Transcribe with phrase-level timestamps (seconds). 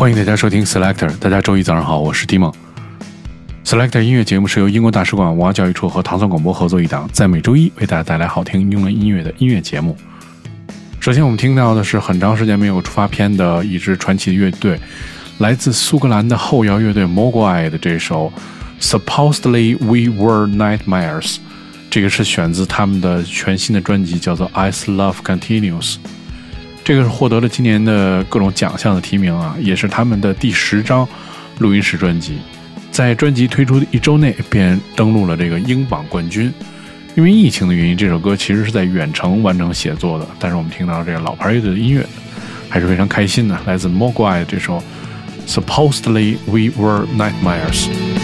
[0.00, 2.50] 欢迎大家收听 Selector，大家周一早上好，我是 Tim。
[3.66, 9.94] Selector 音乐节目是由英国大使馆文化教育处和唐宋广播合作一档，在每周一为大家带来好听英文音乐的音乐节目。
[11.00, 14.80] 首先，我们听到的是很长时间没有出发片的一支传奇乐队，
[15.36, 18.32] 来自苏格兰的后摇乐队 Mogwai 的这首
[18.80, 21.36] Supposedly We Were Nightmares，
[21.90, 25.96] 这个是选自他们的全新的专辑，叫做 Ice Love Continues。
[26.82, 31.06] 这个是获得了今年的各种奖项的提名啊，也是他们的第十张
[31.58, 32.38] 录音室专辑，
[32.90, 36.52] 在专辑推出的一周内便登陆了这个英榜冠军。
[37.16, 42.06] 因为疫情的原因，这首歌其实是在远程完成写作的，但是我们听到这个老牌乐队的音乐，
[42.68, 43.58] 还是非常开心的。
[43.66, 44.82] 来自 Mogwai 这首
[45.46, 48.19] Supposedly We Were Nightmares。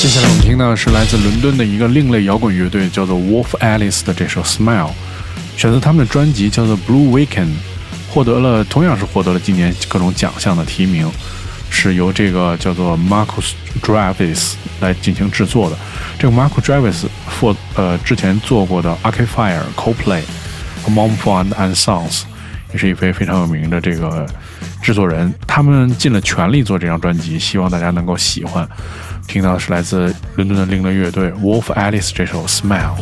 [0.00, 4.86] 接下来我们听到的是来自伦敦的一个另类摇滚乐队，叫做 Wolf Alice 的这首《Smile》，
[5.58, 7.48] 选择他们的专辑叫做《Blue Weekend》，
[8.08, 11.06] 获得了同样是获得了今年各种奖项的提名，
[11.68, 13.50] 是由这个叫做 Marcus
[13.82, 15.76] Dravis 来进行制作的。
[16.18, 17.04] 这个 Marcus Travis
[17.38, 20.22] 或呃之前做过的 a r c a d Fire、Coldplay
[20.82, 22.22] 和 Mumford and Sons，
[22.72, 24.26] 也是一位非常有名的这个
[24.80, 25.30] 制作人。
[25.46, 28.66] 他们尽了全力做这张专辑，希望大家能够喜欢。
[29.26, 32.96] 听到的是来自伦敦的另类乐队 Wolf Alice 这首《Smile》。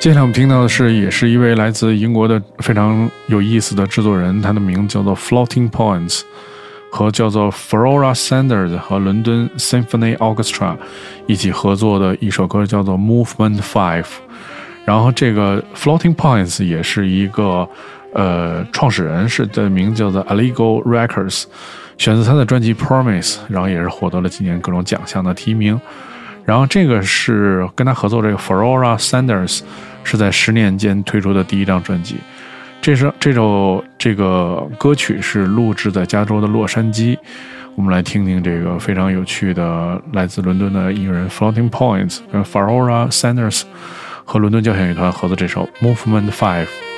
[0.00, 6.22] 接下来我们听到的是，也是一位来自英国的非常有意思的制作人，他的名字叫做 Floating Points，
[6.90, 10.74] 和叫做 Flora Sanders 和伦敦 Symphony Orchestra
[11.26, 14.06] 一起合作的一首歌，叫做 Movement Five。
[14.86, 17.68] 然后这个 Floating Points 也是一个
[18.14, 21.44] 呃创始人，是的名字叫做 Illegal Records，
[21.98, 25.78] 选择他的专辑 Promise，然后也是获得了今年各种奖项的提名。
[26.46, 29.60] 然后这个是跟他合作这个 Flora Sanders。
[30.04, 32.16] 是在十年间推出的第一张专辑，
[32.80, 37.16] 这首这首这个歌曲是录制在加州的洛杉矶。
[37.76, 43.62] 我们来听听这个非常有趣的来自伦敦的音乐人 Floating Points 跟 Farora Sanders
[44.24, 46.89] 和伦敦交响乐团合作这首 Movement Five。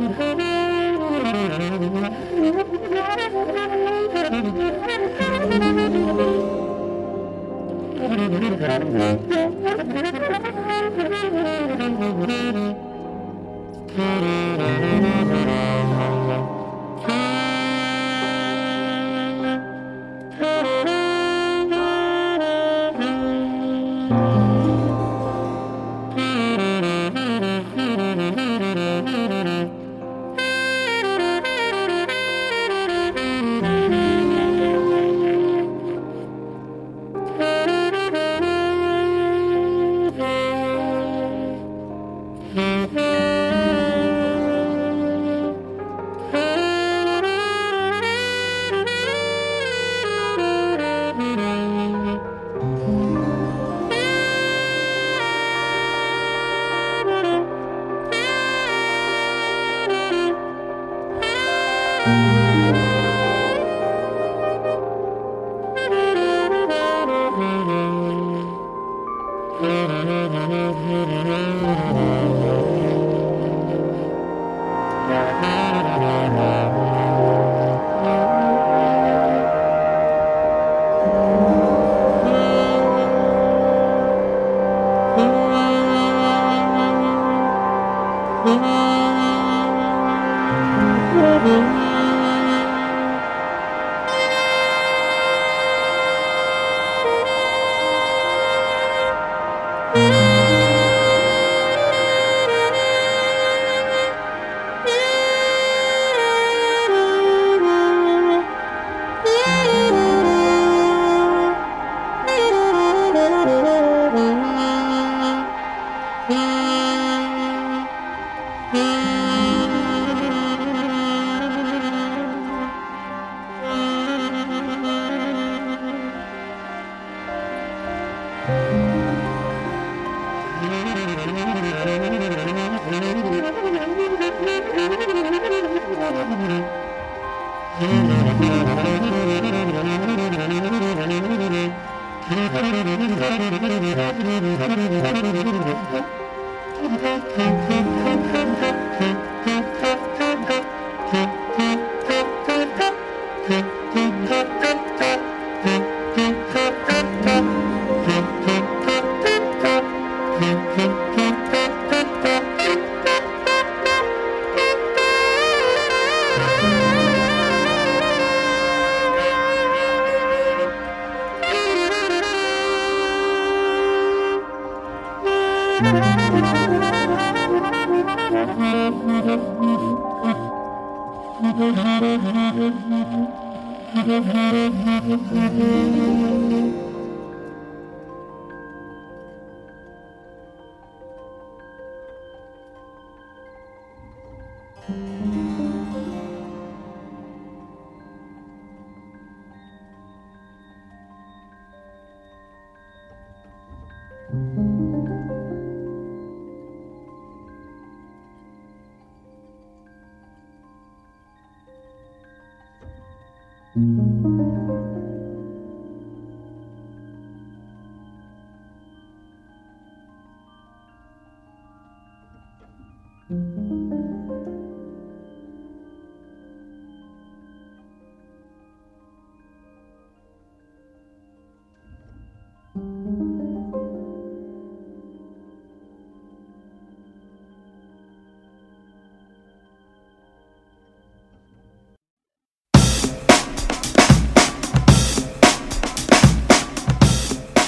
[0.00, 0.39] Mm-hmm.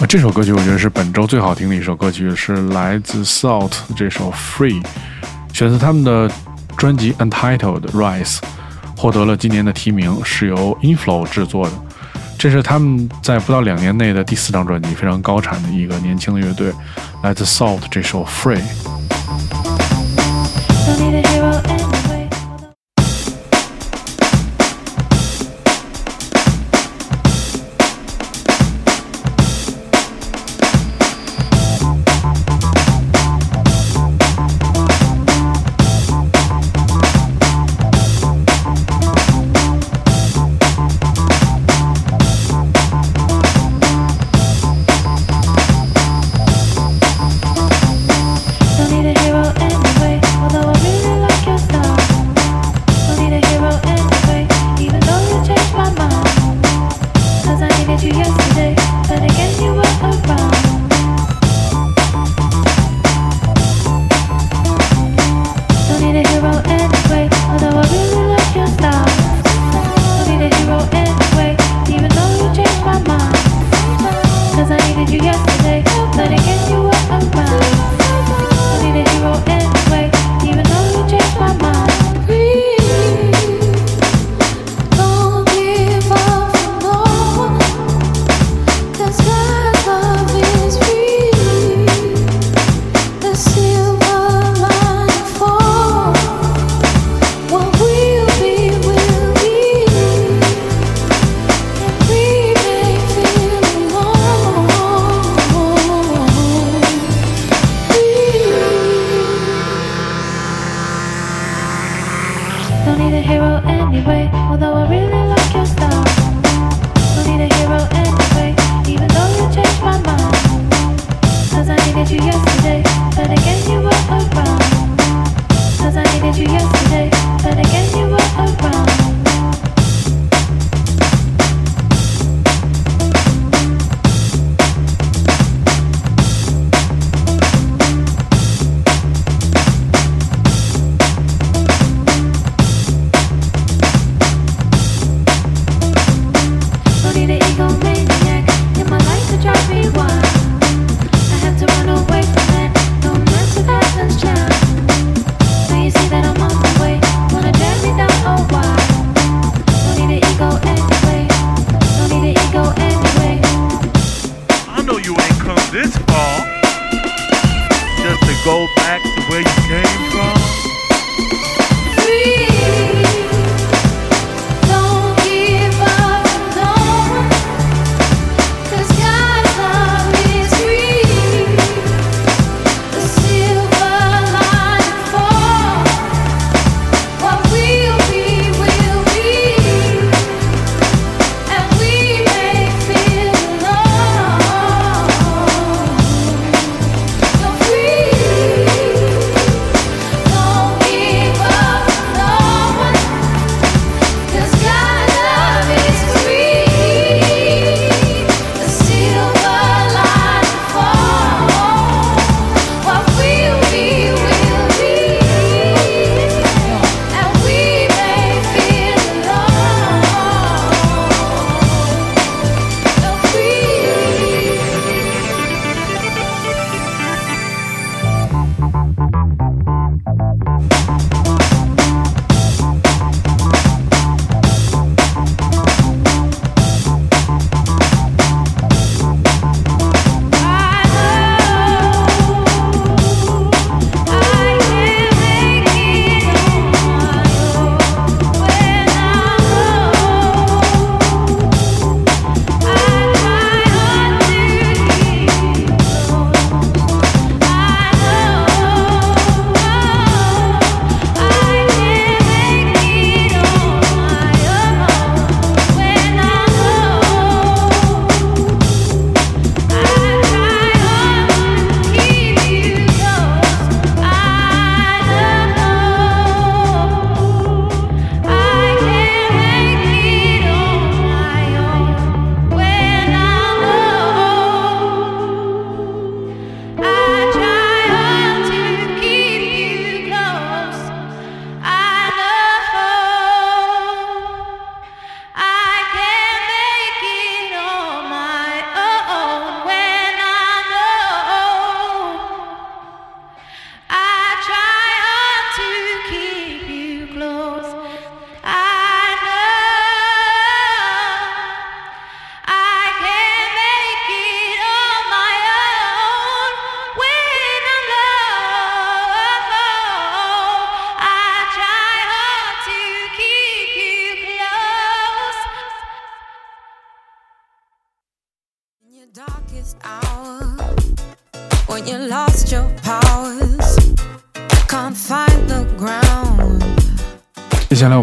[0.08, 4.84] 这首歌曲我觉得是本周最好听的一首歌曲，是来自 Salt 这首 Free，
[5.52, 6.30] 选择他们的
[6.76, 8.38] 专辑 Untitled Rise，
[8.96, 11.72] 获得了今年的提名，是由 Inflow 制作的。
[12.38, 16.72] 这是他们在不到两年内的第四张专辑，非常高产的一个年轻的乐队。
[17.22, 18.60] 来自 Salt 这首 Free。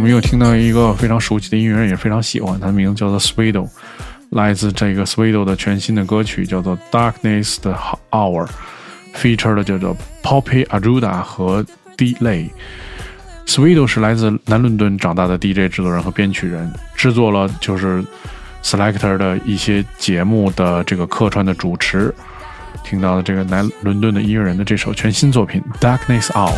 [0.10, 3.70] 们又听到一个非常熟悉的音乐人，也非常喜欢，他的名字叫做 Swedo，
[4.32, 7.78] 来自这个 Swedo 的全新的歌曲叫做 Darkness 的
[8.10, 11.64] Hour，feature 的叫做 Poppy Aruda 和
[11.96, 12.50] Delay。
[13.46, 18.04] Swedo 是来自南伦敦长大的 DJ 制作人和编曲人，制作了就是。
[18.62, 22.14] Selector 的一些节目的这个客串的主持，
[22.84, 26.52] 听到的这个南伦敦的音乐人的这首全新作品《Darkness Hour》。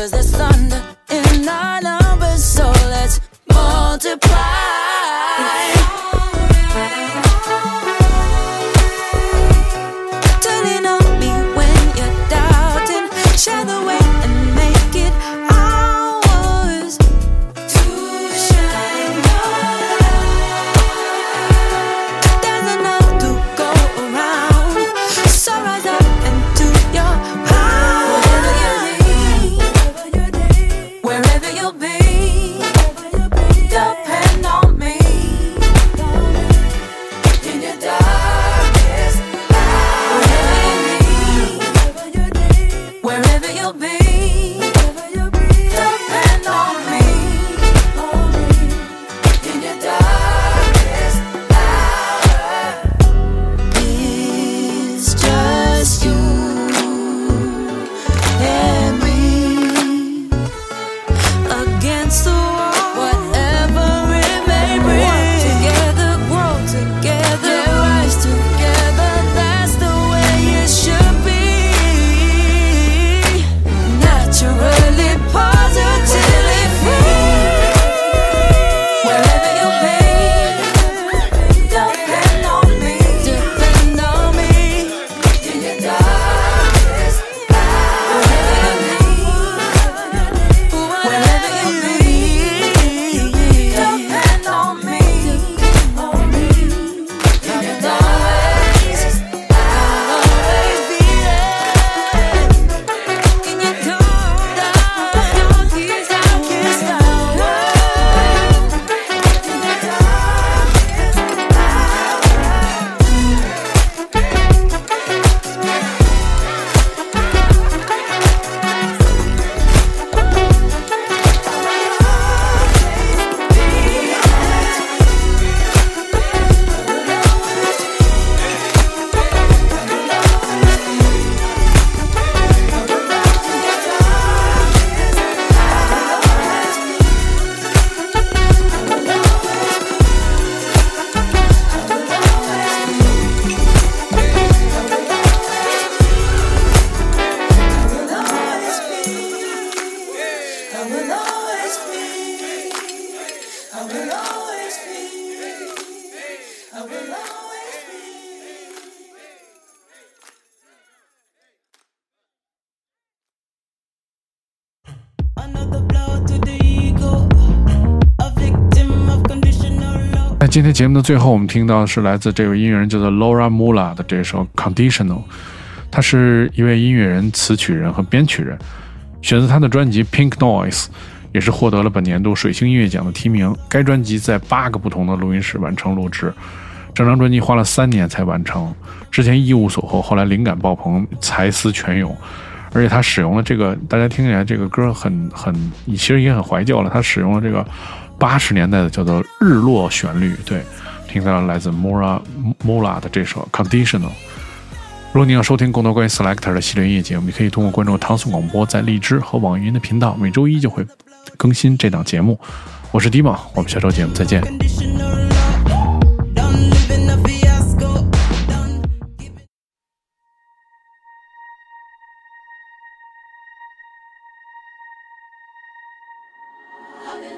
[0.00, 0.69] cause the sun
[170.50, 175.18] 今天节目的最后，我们听到的是来自这位音乐人叫做 Laura Mula 的这首《Conditional》，
[175.92, 178.58] 他是一位音乐人、词曲人和编曲人，
[179.22, 180.86] 选择他的专辑《Pink Noise》，
[181.32, 183.54] 也是获得了本年度水星音乐奖的提名。
[183.68, 186.34] 该专辑在八个不同的录音室完成录制，
[186.92, 188.74] 整张专辑花了三年才完成。
[189.08, 192.12] 之前一无所获，后来灵感爆棚，才思泉涌。
[192.72, 195.54] 而且他使用了这个，大家听起来这个歌很很，
[195.86, 196.90] 其实也很怀旧了。
[196.92, 197.64] 他使用了这个。
[198.20, 200.62] 八十年代的叫做日落旋律，对，
[201.08, 202.20] 听到了来自 Mora
[202.64, 204.12] Mora 的这首 Conditional。
[205.12, 210.86] 如果你要收听更多关于 Selector 的系列音乐节目，你可以通过关注唐宋广播在荔枝和网易云的频道，每周一就会
[211.38, 212.38] 更新这档节目。
[212.92, 214.42] 我是 d i m a 我们下周节目再见。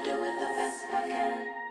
[0.03, 1.62] do with the best I can.